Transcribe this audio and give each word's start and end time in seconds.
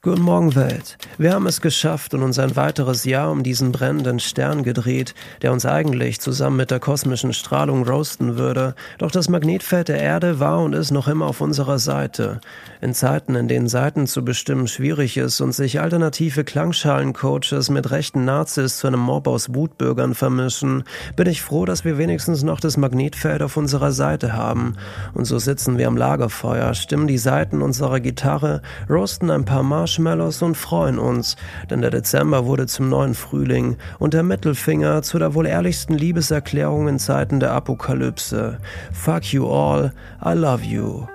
Guten 0.00 0.22
Morgen, 0.22 0.54
Welt. 0.54 0.96
Wir 1.18 1.32
haben 1.32 1.48
es 1.48 1.60
geschafft 1.60 2.14
und 2.14 2.22
uns 2.22 2.38
ein 2.38 2.54
weiteres 2.54 3.02
Jahr 3.02 3.32
um 3.32 3.42
diesen 3.42 3.72
brennenden 3.72 4.20
Stern 4.20 4.62
gedreht, 4.62 5.12
der 5.42 5.52
uns 5.52 5.66
eigentlich 5.66 6.20
zusammen 6.20 6.56
mit 6.56 6.70
der 6.70 6.78
kosmischen 6.78 7.32
Strahlung 7.32 7.82
roasten 7.82 8.38
würde. 8.38 8.76
Doch 8.98 9.10
das 9.10 9.28
Magnetfeld 9.28 9.88
der 9.88 10.00
Erde 10.00 10.38
war 10.38 10.60
und 10.60 10.72
ist 10.72 10.92
noch 10.92 11.08
immer 11.08 11.26
auf 11.26 11.40
unserer 11.40 11.80
Seite. 11.80 12.40
In 12.80 12.94
Zeiten, 12.94 13.34
in 13.34 13.48
denen 13.48 13.66
Seiten 13.66 14.06
zu 14.06 14.24
bestimmen 14.24 14.68
schwierig 14.68 15.16
ist 15.16 15.40
und 15.40 15.50
sich 15.50 15.80
alternative 15.80 16.44
Klangschalencoaches 16.44 17.68
mit 17.68 17.90
rechten 17.90 18.24
Nazis 18.24 18.76
zu 18.76 18.86
einem 18.86 19.00
Mob 19.00 19.26
aus 19.26 19.52
Wutbürgern 19.52 20.14
vermischen, 20.14 20.84
bin 21.16 21.26
ich 21.26 21.42
froh, 21.42 21.64
dass 21.64 21.84
wir 21.84 21.98
wenigstens 21.98 22.44
noch 22.44 22.60
das 22.60 22.76
Magnetfeld 22.76 23.42
auf 23.42 23.56
unserer 23.56 23.90
Seite 23.90 24.32
haben. 24.32 24.76
Und 25.12 25.24
so 25.24 25.40
sitzen 25.40 25.76
wir 25.76 25.88
am 25.88 25.96
Lagerfeuer, 25.96 26.72
stimmen 26.74 27.08
die 27.08 27.18
Seiten 27.18 27.62
unserer 27.62 27.98
Gitarre, 27.98 28.62
roasten 28.88 29.32
ein 29.32 29.44
paar 29.44 29.64
Marsch 29.64 29.88
Marshmallows 29.98 30.42
und 30.42 30.56
freuen 30.56 30.98
uns, 30.98 31.36
denn 31.70 31.80
der 31.80 31.90
Dezember 31.90 32.44
wurde 32.46 32.66
zum 32.66 32.88
neuen 32.88 33.14
Frühling 33.14 33.76
und 33.98 34.14
der 34.14 34.22
Mittelfinger 34.22 35.02
zu 35.02 35.18
der 35.18 35.34
wohl 35.34 35.46
ehrlichsten 35.46 35.94
Liebeserklärung 35.94 36.86
in 36.88 37.00
Zeiten 37.00 37.40
der 37.40 37.52
Apokalypse. 37.52 38.58
Fuck 38.92 39.32
you 39.32 39.48
all, 39.48 39.92
I 40.24 40.34
love 40.34 40.64
you. 40.64 41.06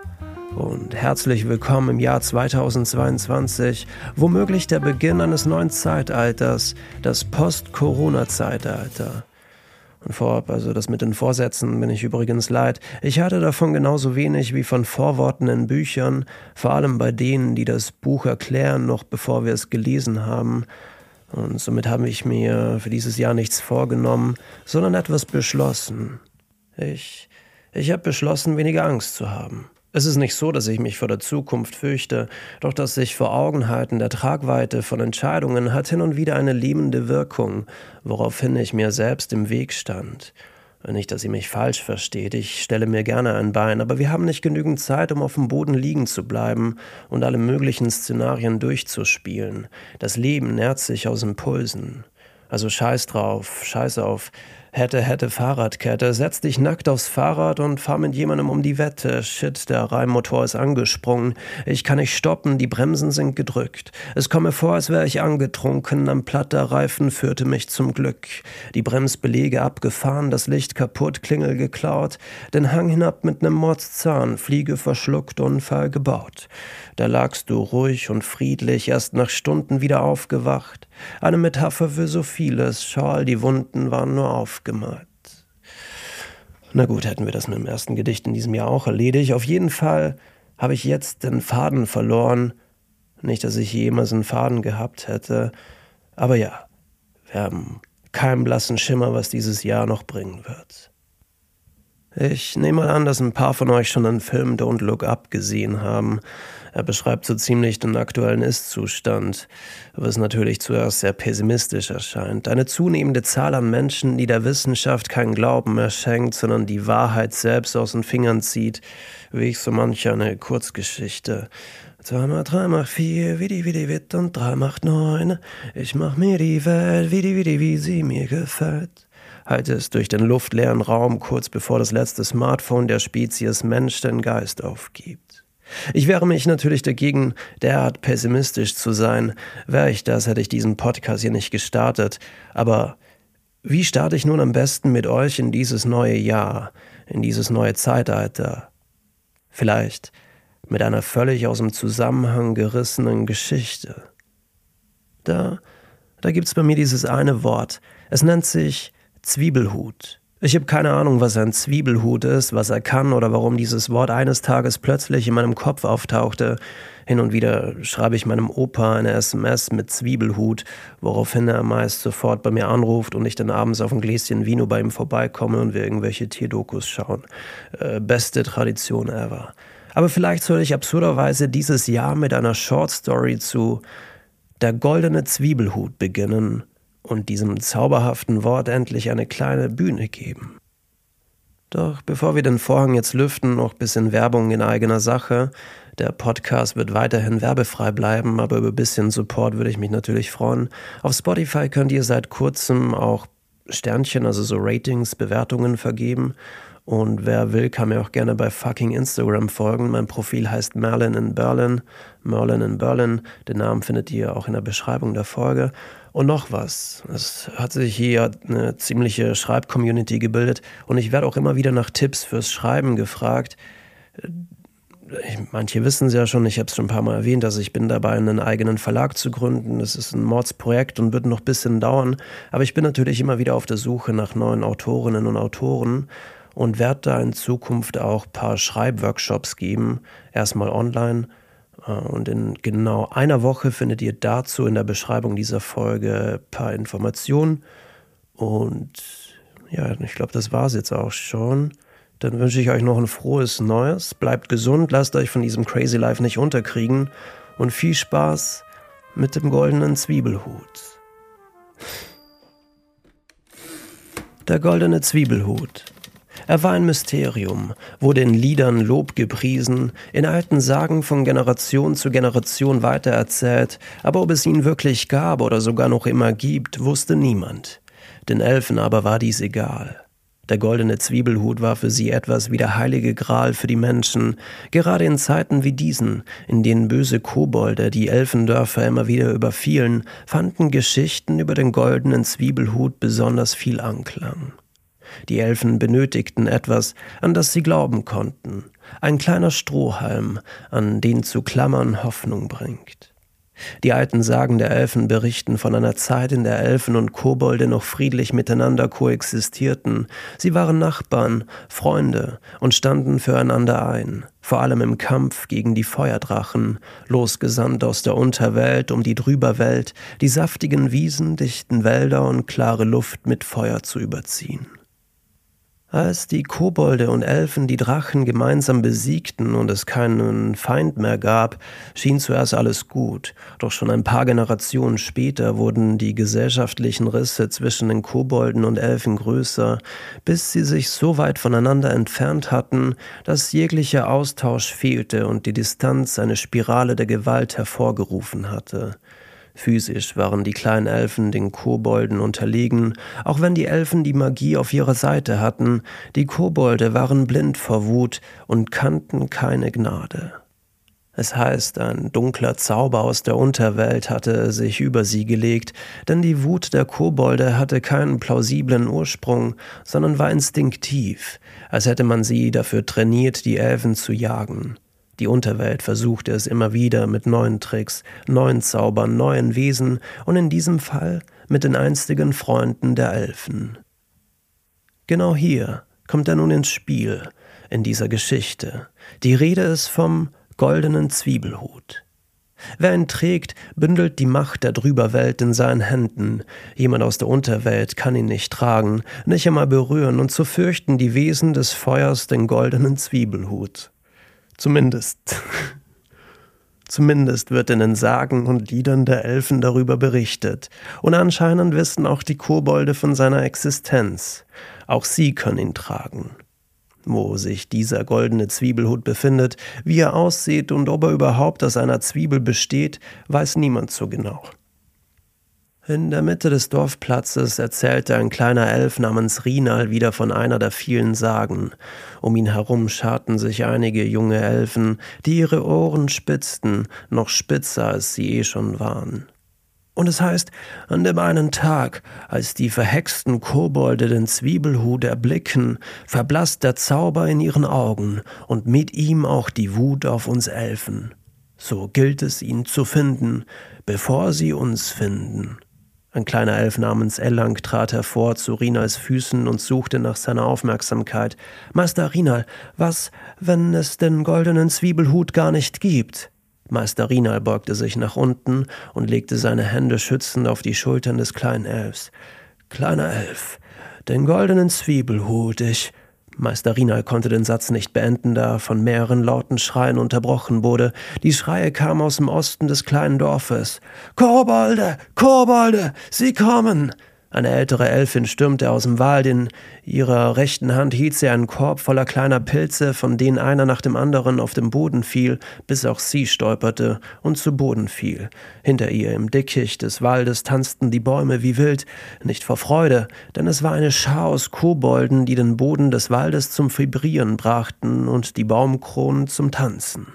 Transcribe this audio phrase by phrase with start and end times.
[0.55, 9.23] Und herzlich willkommen im Jahr 2022, womöglich der Beginn eines neuen Zeitalters, das Post-Corona-Zeitalter.
[10.05, 12.79] Und vorab, also das mit den Vorsätzen bin ich übrigens leid.
[13.01, 16.25] Ich hatte davon genauso wenig wie von Vorworten in Büchern,
[16.55, 20.65] vor allem bei denen, die das Buch erklären, noch bevor wir es gelesen haben.
[21.31, 26.19] Und somit habe ich mir für dieses Jahr nichts vorgenommen, sondern etwas beschlossen.
[26.77, 27.29] Ich,
[27.71, 29.69] ich habe beschlossen, weniger Angst zu haben.
[29.95, 32.27] Es ist nicht so, dass ich mich vor der Zukunft fürchte,
[32.61, 36.51] doch das sich vor Augen halten der Tragweite von Entscheidungen hat hin und wieder eine
[36.51, 37.67] lähmende Wirkung,
[38.03, 40.33] woraufhin ich mir selbst im Weg stand.
[40.91, 44.25] Nicht, dass ihr mich falsch versteht, ich stelle mir gerne ein Bein, aber wir haben
[44.25, 46.77] nicht genügend Zeit, um auf dem Boden liegen zu bleiben
[47.09, 49.67] und alle möglichen Szenarien durchzuspielen.
[49.99, 52.03] Das Leben nährt sich aus Impulsen.
[52.49, 54.31] Also scheiß drauf, scheiß auf
[54.75, 56.15] Hätte, hätte Fahrradkette.
[56.15, 59.21] Setz dich nackt aufs Fahrrad und fahr mit jemandem um die Wette.
[59.21, 61.35] Shit, der Reimmotor ist angesprungen.
[61.67, 63.91] Ich kann nicht stoppen, die Bremsen sind gedrückt.
[64.15, 66.09] Es komme vor, als wäre ich angetrunken.
[66.09, 68.27] Am platter Reifen führte mich zum Glück.
[68.73, 72.17] Die Bremsbelege abgefahren, das Licht kaputt, Klingel geklaut.
[72.55, 76.47] Den Hang hinab mit nem Mordszahn, Fliege verschluckt, Unfall gebaut.
[76.95, 80.87] Da lagst du ruhig und friedlich, erst nach Stunden wieder aufgewacht.
[81.21, 82.83] Eine Metapher für so vieles.
[82.83, 84.33] Schau, die Wunden waren nur
[84.63, 85.07] aufgemalt.
[86.73, 89.33] Na gut, hätten wir das mit dem ersten Gedicht in diesem Jahr auch erledigt.
[89.33, 90.15] Auf jeden Fall
[90.57, 92.53] habe ich jetzt den Faden verloren.
[93.21, 95.51] Nicht, dass ich jemals einen Faden gehabt hätte.
[96.15, 96.65] Aber ja,
[97.31, 97.81] wir haben
[98.11, 100.91] keinen blassen Schimmer, was dieses Jahr noch bringen wird.
[102.15, 105.31] Ich nehme mal an, dass ein paar von euch schon den Film Don't Look Up
[105.31, 106.19] gesehen haben.
[106.71, 109.47] Er beschreibt so ziemlich den aktuellen Ist-Zustand,
[109.95, 112.47] was natürlich zuerst sehr pessimistisch erscheint.
[112.47, 117.33] Eine zunehmende Zahl an Menschen, die der Wissenschaft keinen Glauben mehr schenkt, sondern die Wahrheit
[117.33, 118.81] selbst aus den Fingern zieht,
[119.31, 121.49] wie ich so manch eine Kurzgeschichte.
[121.99, 125.39] Zwei mal drei macht vier, wie die, wie die Witt und drei macht neun.
[125.73, 129.07] Ich mach mir die Welt, wie die, wie die, wie sie mir gefällt
[129.45, 134.21] halte es durch den luftleeren Raum kurz bevor das letzte Smartphone der Spezies Mensch den
[134.21, 135.43] Geist aufgibt.
[135.93, 139.33] Ich wehre mich natürlich dagegen, derart pessimistisch zu sein.
[139.65, 142.19] Wäre ich das, hätte ich diesen Podcast hier nicht gestartet.
[142.53, 142.97] Aber
[143.63, 146.73] wie starte ich nun am besten mit euch in dieses neue Jahr,
[147.07, 148.69] in dieses neue Zeitalter?
[149.49, 150.11] Vielleicht
[150.67, 154.03] mit einer völlig aus dem Zusammenhang gerissenen Geschichte.
[155.23, 155.59] Da,
[156.21, 157.81] da gibt's bei mir dieses eine Wort.
[158.09, 158.92] Es nennt sich
[159.23, 160.19] Zwiebelhut.
[160.41, 164.11] Ich habe keine Ahnung, was ein Zwiebelhut ist, was er kann oder warum dieses Wort
[164.11, 166.57] eines Tages plötzlich in meinem Kopf auftauchte.
[167.07, 170.65] Hin und wieder schreibe ich meinem Opa eine SMS mit Zwiebelhut,
[170.99, 174.67] woraufhin er meist sofort bei mir anruft und ich dann abends auf ein Gläschen Vino
[174.67, 177.23] bei ihm vorbeikomme und wir irgendwelche Tierdokus schauen.
[177.79, 179.53] Äh, beste Tradition ever.
[179.93, 183.81] Aber vielleicht soll ich absurderweise dieses Jahr mit einer Short Story zu
[184.59, 186.63] Der goldene Zwiebelhut beginnen
[187.03, 190.57] und diesem zauberhaften Wort endlich eine kleine Bühne geben.
[191.69, 195.51] Doch bevor wir den Vorhang jetzt lüften, noch bisschen Werbung in eigener Sache.
[195.97, 200.69] Der Podcast wird weiterhin werbefrei bleiben, aber über bisschen Support würde ich mich natürlich freuen.
[201.01, 203.27] Auf Spotify könnt ihr seit kurzem auch
[203.69, 206.35] Sternchen, also so Ratings, Bewertungen vergeben.
[206.85, 209.89] Und wer will, kann mir auch gerne bei fucking Instagram folgen.
[209.89, 211.81] Mein Profil heißt Merlin in Berlin.
[212.23, 213.21] Merlin in Berlin.
[213.47, 215.71] Den Namen findet ihr auch in der Beschreibung der Folge.
[216.11, 217.03] Und noch was.
[217.11, 221.89] Es hat sich hier eine ziemliche Schreibcommunity gebildet und ich werde auch immer wieder nach
[221.89, 223.57] Tipps fürs Schreiben gefragt.
[225.51, 227.73] Manche wissen es ja schon, ich habe es schon ein paar Mal erwähnt, dass ich
[227.73, 229.79] bin dabei, einen eigenen Verlag zu gründen.
[229.79, 232.17] Das ist ein Mordsprojekt und wird noch ein bisschen dauern.
[232.51, 236.09] Aber ich bin natürlich immer wieder auf der Suche nach neuen Autorinnen und Autoren
[236.53, 240.01] und werde da in Zukunft auch ein paar Schreibworkshops geben.
[240.31, 241.27] Erstmal online
[241.87, 246.51] äh, und in genau einer Woche findet ihr dazu in der Beschreibung dieser Folge ein
[246.51, 247.63] paar Informationen.
[248.35, 249.01] Und
[249.69, 251.73] ja, ich glaube, das war es jetzt auch schon.
[252.19, 254.13] Dann wünsche ich euch noch ein frohes Neues.
[254.13, 257.09] Bleibt gesund, lasst euch von diesem Crazy Life nicht unterkriegen
[257.57, 258.63] und viel Spaß
[259.15, 260.99] mit dem goldenen Zwiebelhut.
[264.47, 265.85] Der goldene Zwiebelhut.
[266.47, 272.11] Er war ein Mysterium, wurde in Liedern Lob gepriesen, in alten Sagen von Generation zu
[272.11, 277.81] Generation weitererzählt, aber ob es ihn wirklich gab oder sogar noch immer gibt, wusste niemand.
[278.29, 280.03] Den Elfen aber war dies egal.
[280.49, 284.35] Der goldene Zwiebelhut war für sie etwas wie der heilige Gral für die Menschen,
[284.71, 290.69] gerade in Zeiten wie diesen, in denen böse Kobolde die Elfendörfer immer wieder überfielen, fanden
[290.69, 294.51] Geschichten über den goldenen Zwiebelhut besonders viel Anklang.
[295.29, 298.65] Die Elfen benötigten etwas, an das sie glauben konnten,
[299.01, 300.39] ein kleiner Strohhalm,
[300.71, 303.13] an den zu klammern Hoffnung bringt.
[303.83, 307.83] Die alten Sagen der Elfen berichten von einer Zeit, in der Elfen und Kobolde noch
[307.83, 310.07] friedlich miteinander koexistierten.
[310.37, 316.79] Sie waren Nachbarn, Freunde und standen füreinander ein, vor allem im Kampf gegen die Feuerdrachen,
[317.07, 323.27] losgesandt aus der Unterwelt um die Drüberwelt, die saftigen Wiesen, dichten Wälder und klare Luft
[323.27, 324.65] mit Feuer zu überziehen.
[325.93, 331.59] Als die Kobolde und Elfen die Drachen gemeinsam besiegten und es keinen Feind mehr gab,
[331.93, 337.89] schien zuerst alles gut, doch schon ein paar Generationen später wurden die gesellschaftlichen Risse zwischen
[337.89, 339.77] den Kobolden und Elfen größer,
[340.25, 346.17] bis sie sich so weit voneinander entfernt hatten, dass jeglicher Austausch fehlte und die Distanz
[346.17, 348.95] eine Spirale der Gewalt hervorgerufen hatte.
[349.55, 354.73] Physisch waren die kleinen Elfen den Kobolden unterlegen, auch wenn die Elfen die Magie auf
[354.73, 355.83] ihrer Seite hatten,
[356.15, 360.33] die Kobolde waren blind vor Wut und kannten keine Gnade.
[361.15, 365.73] Es heißt, ein dunkler Zauber aus der Unterwelt hatte sich über sie gelegt,
[366.07, 371.39] denn die Wut der Kobolde hatte keinen plausiblen Ursprung, sondern war instinktiv,
[371.69, 374.79] als hätte man sie dafür trainiert, die Elfen zu jagen.
[375.19, 380.49] Die Unterwelt versuchte es immer wieder mit neuen Tricks, neuen Zaubern, neuen Wesen und in
[380.49, 383.77] diesem Fall mit den einstigen Freunden der Elfen.
[385.05, 387.29] Genau hier kommt er nun ins Spiel,
[387.69, 388.87] in dieser Geschichte.
[389.21, 392.03] Die Rede ist vom goldenen Zwiebelhut.
[392.77, 396.43] Wer ihn trägt, bündelt die Macht der Drüberwelt in seinen Händen.
[396.75, 401.13] Jemand aus der Unterwelt kann ihn nicht tragen, nicht einmal berühren, und so fürchten die
[401.13, 403.92] Wesen des Feuers den goldenen Zwiebelhut.
[404.57, 405.17] Zumindest.
[406.87, 410.69] Zumindest wird in den Sagen und Liedern der Elfen darüber berichtet,
[411.01, 414.45] und anscheinend wissen auch die Kobolde von seiner Existenz.
[414.85, 416.31] Auch sie können ihn tragen.
[417.05, 421.99] Wo sich dieser goldene Zwiebelhut befindet, wie er aussieht und ob er überhaupt aus einer
[421.99, 424.43] Zwiebel besteht, weiß niemand so genau.
[425.85, 430.71] In der Mitte des Dorfplatzes erzählte ein kleiner Elf namens Rinal wieder von einer der
[430.71, 431.71] vielen Sagen.
[432.21, 438.13] Um ihn herum scharten sich einige junge Elfen, die ihre Ohren spitzten, noch spitzer als
[438.13, 439.25] sie eh schon waren.
[439.93, 440.51] Und es heißt,
[440.87, 447.41] an dem einen Tag, als die verhexten Kobolde den Zwiebelhut erblicken, verblasst der Zauber in
[447.41, 451.13] ihren Augen und mit ihm auch die Wut auf uns Elfen.
[451.57, 453.43] So gilt es ihn zu finden,
[453.85, 455.57] bevor sie uns finden.
[456.15, 461.37] Ein kleiner Elf namens Ellang trat hervor zu Rinals Füßen und suchte nach seiner Aufmerksamkeit.
[461.73, 462.45] Meister Rinal,
[462.77, 466.29] was, wenn es den goldenen Zwiebelhut gar nicht gibt?
[466.69, 471.33] Meister Rinal beugte sich nach unten und legte seine Hände schützend auf die Schultern des
[471.33, 472.11] kleinen Elfs.
[472.69, 473.57] Kleiner Elf,
[474.07, 475.93] den goldenen Zwiebelhut, ich,
[476.37, 480.93] Meister Rinal konnte den Satz nicht beenden, da er von mehreren lauten Schreien unterbrochen wurde.
[481.21, 483.79] Die Schreie kamen aus dem Osten des kleinen Dorfes.
[484.15, 484.97] Kobolde!
[485.15, 485.93] Kobolde!
[486.09, 486.93] Sie kommen!
[487.33, 489.25] Eine ältere Elfin stürmte aus dem Wald.
[489.25, 489.49] In
[489.83, 493.95] ihrer rechten Hand hielt sie einen Korb voller kleiner Pilze, von denen einer nach dem
[493.95, 498.29] anderen auf den Boden fiel, bis auch sie stolperte und zu Boden fiel.
[498.61, 501.87] Hinter ihr im Dickicht des Waldes tanzten die Bäume wie wild,
[502.23, 506.51] nicht vor Freude, denn es war eine Schar aus Kobolden, die den Boden des Waldes
[506.51, 510.05] zum Vibrieren brachten und die Baumkronen zum Tanzen.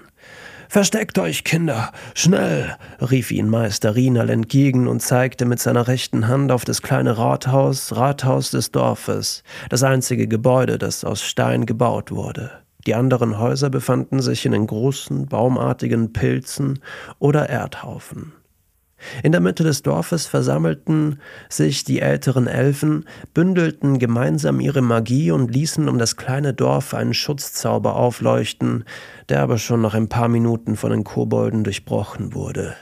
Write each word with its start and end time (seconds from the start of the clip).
Versteckt 0.71 1.17
euch, 1.17 1.43
Kinder, 1.43 1.91
schnell, 2.13 2.77
rief 3.01 3.31
ihn 3.31 3.49
Meister 3.49 3.95
Rinal 3.95 4.29
entgegen 4.29 4.87
und 4.87 4.99
zeigte 5.01 5.45
mit 5.45 5.59
seiner 5.59 5.87
rechten 5.87 6.27
Hand 6.27 6.51
auf 6.51 6.63
das 6.63 6.83
kleine 6.83 7.17
Rathaus, 7.17 7.95
Rathaus 7.95 8.51
des 8.51 8.71
Dorfes, 8.71 9.43
das 9.69 9.81
einzige 9.81 10.27
Gebäude, 10.27 10.77
das 10.77 11.03
aus 11.03 11.23
Stein 11.23 11.65
gebaut 11.65 12.11
wurde. 12.11 12.51
Die 12.85 12.93
anderen 12.93 13.39
Häuser 13.39 13.71
befanden 13.71 14.21
sich 14.21 14.45
in 14.45 14.51
den 14.51 14.67
großen, 14.67 15.25
baumartigen 15.25 16.13
Pilzen 16.13 16.77
oder 17.17 17.49
Erdhaufen. 17.49 18.33
In 19.23 19.31
der 19.31 19.41
Mitte 19.41 19.63
des 19.63 19.81
Dorfes 19.81 20.27
versammelten 20.27 21.19
sich 21.49 21.83
die 21.83 22.01
älteren 22.01 22.47
Elfen, 22.47 23.05
bündelten 23.33 23.99
gemeinsam 23.99 24.59
ihre 24.59 24.81
Magie 24.81 25.31
und 25.31 25.51
ließen 25.51 25.87
um 25.89 25.97
das 25.97 26.17
kleine 26.17 26.53
Dorf 26.53 26.93
einen 26.93 27.13
Schutzzauber 27.13 27.95
aufleuchten, 27.95 28.83
der 29.29 29.41
aber 29.41 29.57
schon 29.57 29.81
nach 29.81 29.93
ein 29.93 30.09
paar 30.09 30.27
Minuten 30.27 30.75
von 30.75 30.91
den 30.91 31.03
Kobolden 31.03 31.63
durchbrochen 31.63 32.33
wurde. 32.33 32.75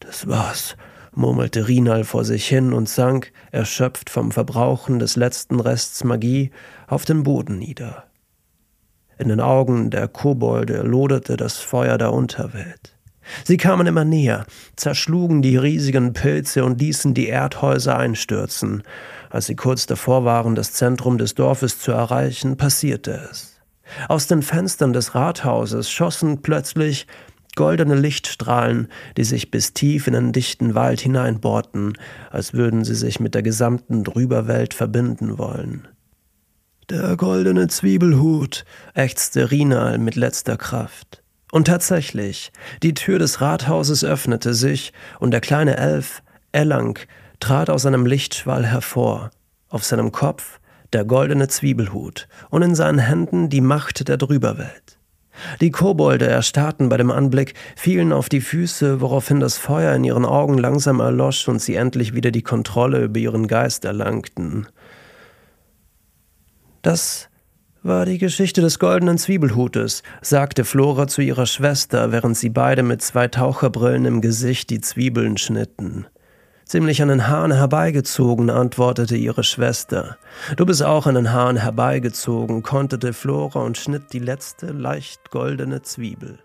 Das 0.00 0.28
war's, 0.28 0.76
murmelte 1.14 1.68
Rinal 1.68 2.04
vor 2.04 2.24
sich 2.24 2.46
hin 2.46 2.72
und 2.72 2.88
sank, 2.88 3.32
erschöpft 3.50 4.10
vom 4.10 4.32
Verbrauchen 4.32 4.98
des 4.98 5.16
letzten 5.16 5.60
Rests 5.60 6.04
Magie, 6.04 6.50
auf 6.86 7.04
den 7.04 7.22
Boden 7.22 7.58
nieder. 7.58 8.04
In 9.18 9.28
den 9.28 9.40
Augen 9.40 9.90
der 9.90 10.08
Kobolde 10.08 10.82
loderte 10.82 11.36
das 11.36 11.58
Feuer 11.58 11.98
der 11.98 12.12
Unterwelt. 12.12 12.96
Sie 13.44 13.56
kamen 13.56 13.86
immer 13.86 14.04
näher, 14.04 14.46
zerschlugen 14.76 15.42
die 15.42 15.56
riesigen 15.56 16.12
Pilze 16.12 16.64
und 16.64 16.80
ließen 16.80 17.14
die 17.14 17.28
Erdhäuser 17.28 17.96
einstürzen. 17.96 18.82
Als 19.30 19.46
sie 19.46 19.56
kurz 19.56 19.86
davor 19.86 20.24
waren, 20.24 20.54
das 20.54 20.72
Zentrum 20.72 21.18
des 21.18 21.34
Dorfes 21.34 21.78
zu 21.78 21.92
erreichen, 21.92 22.56
passierte 22.56 23.28
es. 23.30 23.60
Aus 24.08 24.26
den 24.26 24.42
Fenstern 24.42 24.92
des 24.92 25.14
Rathauses 25.14 25.90
schossen 25.90 26.42
plötzlich 26.42 27.06
goldene 27.56 27.96
Lichtstrahlen, 27.96 28.88
die 29.16 29.24
sich 29.24 29.50
bis 29.50 29.72
tief 29.72 30.06
in 30.06 30.12
den 30.12 30.32
dichten 30.32 30.74
Wald 30.74 31.00
hineinbohrten, 31.00 31.94
als 32.30 32.54
würden 32.54 32.84
sie 32.84 32.94
sich 32.94 33.20
mit 33.20 33.34
der 33.34 33.42
gesamten 33.42 34.04
Drüberwelt 34.04 34.74
verbinden 34.74 35.38
wollen. 35.38 35.88
Der 36.88 37.16
goldene 37.16 37.68
Zwiebelhut, 37.68 38.64
ächzte 38.94 39.50
Rinal 39.50 39.98
mit 39.98 40.16
letzter 40.16 40.56
Kraft. 40.56 41.22
Und 41.52 41.66
tatsächlich, 41.66 42.52
die 42.82 42.94
Tür 42.94 43.18
des 43.18 43.40
Rathauses 43.40 44.04
öffnete 44.04 44.54
sich, 44.54 44.92
und 45.18 45.32
der 45.32 45.40
kleine 45.40 45.76
Elf, 45.76 46.22
Ellang, 46.52 46.98
trat 47.40 47.70
aus 47.70 47.86
einem 47.86 48.06
Lichtschwall 48.06 48.66
hervor, 48.66 49.30
auf 49.68 49.84
seinem 49.84 50.12
Kopf 50.12 50.60
der 50.92 51.04
goldene 51.04 51.48
Zwiebelhut 51.48 52.28
und 52.50 52.62
in 52.62 52.74
seinen 52.74 52.98
Händen 52.98 53.48
die 53.48 53.60
Macht 53.60 54.08
der 54.08 54.16
Drüberwelt. 54.16 54.98
Die 55.60 55.70
Kobolde 55.70 56.26
erstarrten 56.26 56.88
bei 56.88 56.96
dem 56.96 57.10
Anblick, 57.10 57.54
fielen 57.76 58.12
auf 58.12 58.28
die 58.28 58.40
Füße, 58.40 59.00
woraufhin 59.00 59.40
das 59.40 59.56
Feuer 59.56 59.94
in 59.94 60.04
ihren 60.04 60.26
Augen 60.26 60.58
langsam 60.58 61.00
erlosch 61.00 61.48
und 61.48 61.62
sie 61.62 61.76
endlich 61.76 62.14
wieder 62.14 62.30
die 62.30 62.42
Kontrolle 62.42 63.04
über 63.04 63.18
ihren 63.18 63.46
Geist 63.46 63.84
erlangten. 63.84 64.66
Das 66.82 67.29
war 67.82 68.04
die 68.04 68.18
Geschichte 68.18 68.60
des 68.60 68.78
goldenen 68.78 69.18
Zwiebelhutes, 69.18 70.02
sagte 70.20 70.64
Flora 70.64 71.06
zu 71.06 71.22
ihrer 71.22 71.46
Schwester, 71.46 72.12
während 72.12 72.36
sie 72.36 72.50
beide 72.50 72.82
mit 72.82 73.02
zwei 73.02 73.28
Taucherbrillen 73.28 74.04
im 74.04 74.20
Gesicht 74.20 74.70
die 74.70 74.80
Zwiebeln 74.80 75.38
schnitten. 75.38 76.06
Ziemlich 76.64 77.02
an 77.02 77.08
den 77.08 77.26
Haaren 77.26 77.52
herbeigezogen, 77.52 78.50
antwortete 78.50 79.16
ihre 79.16 79.42
Schwester. 79.42 80.18
Du 80.56 80.66
bist 80.66 80.82
auch 80.82 81.06
an 81.06 81.16
den 81.16 81.32
Haaren 81.32 81.56
herbeigezogen, 81.56 82.62
konterte 82.62 83.12
Flora 83.12 83.60
und 83.60 83.76
schnitt 83.76 84.12
die 84.12 84.20
letzte 84.20 84.66
leicht 84.66 85.30
goldene 85.30 85.82
Zwiebel. 85.82 86.38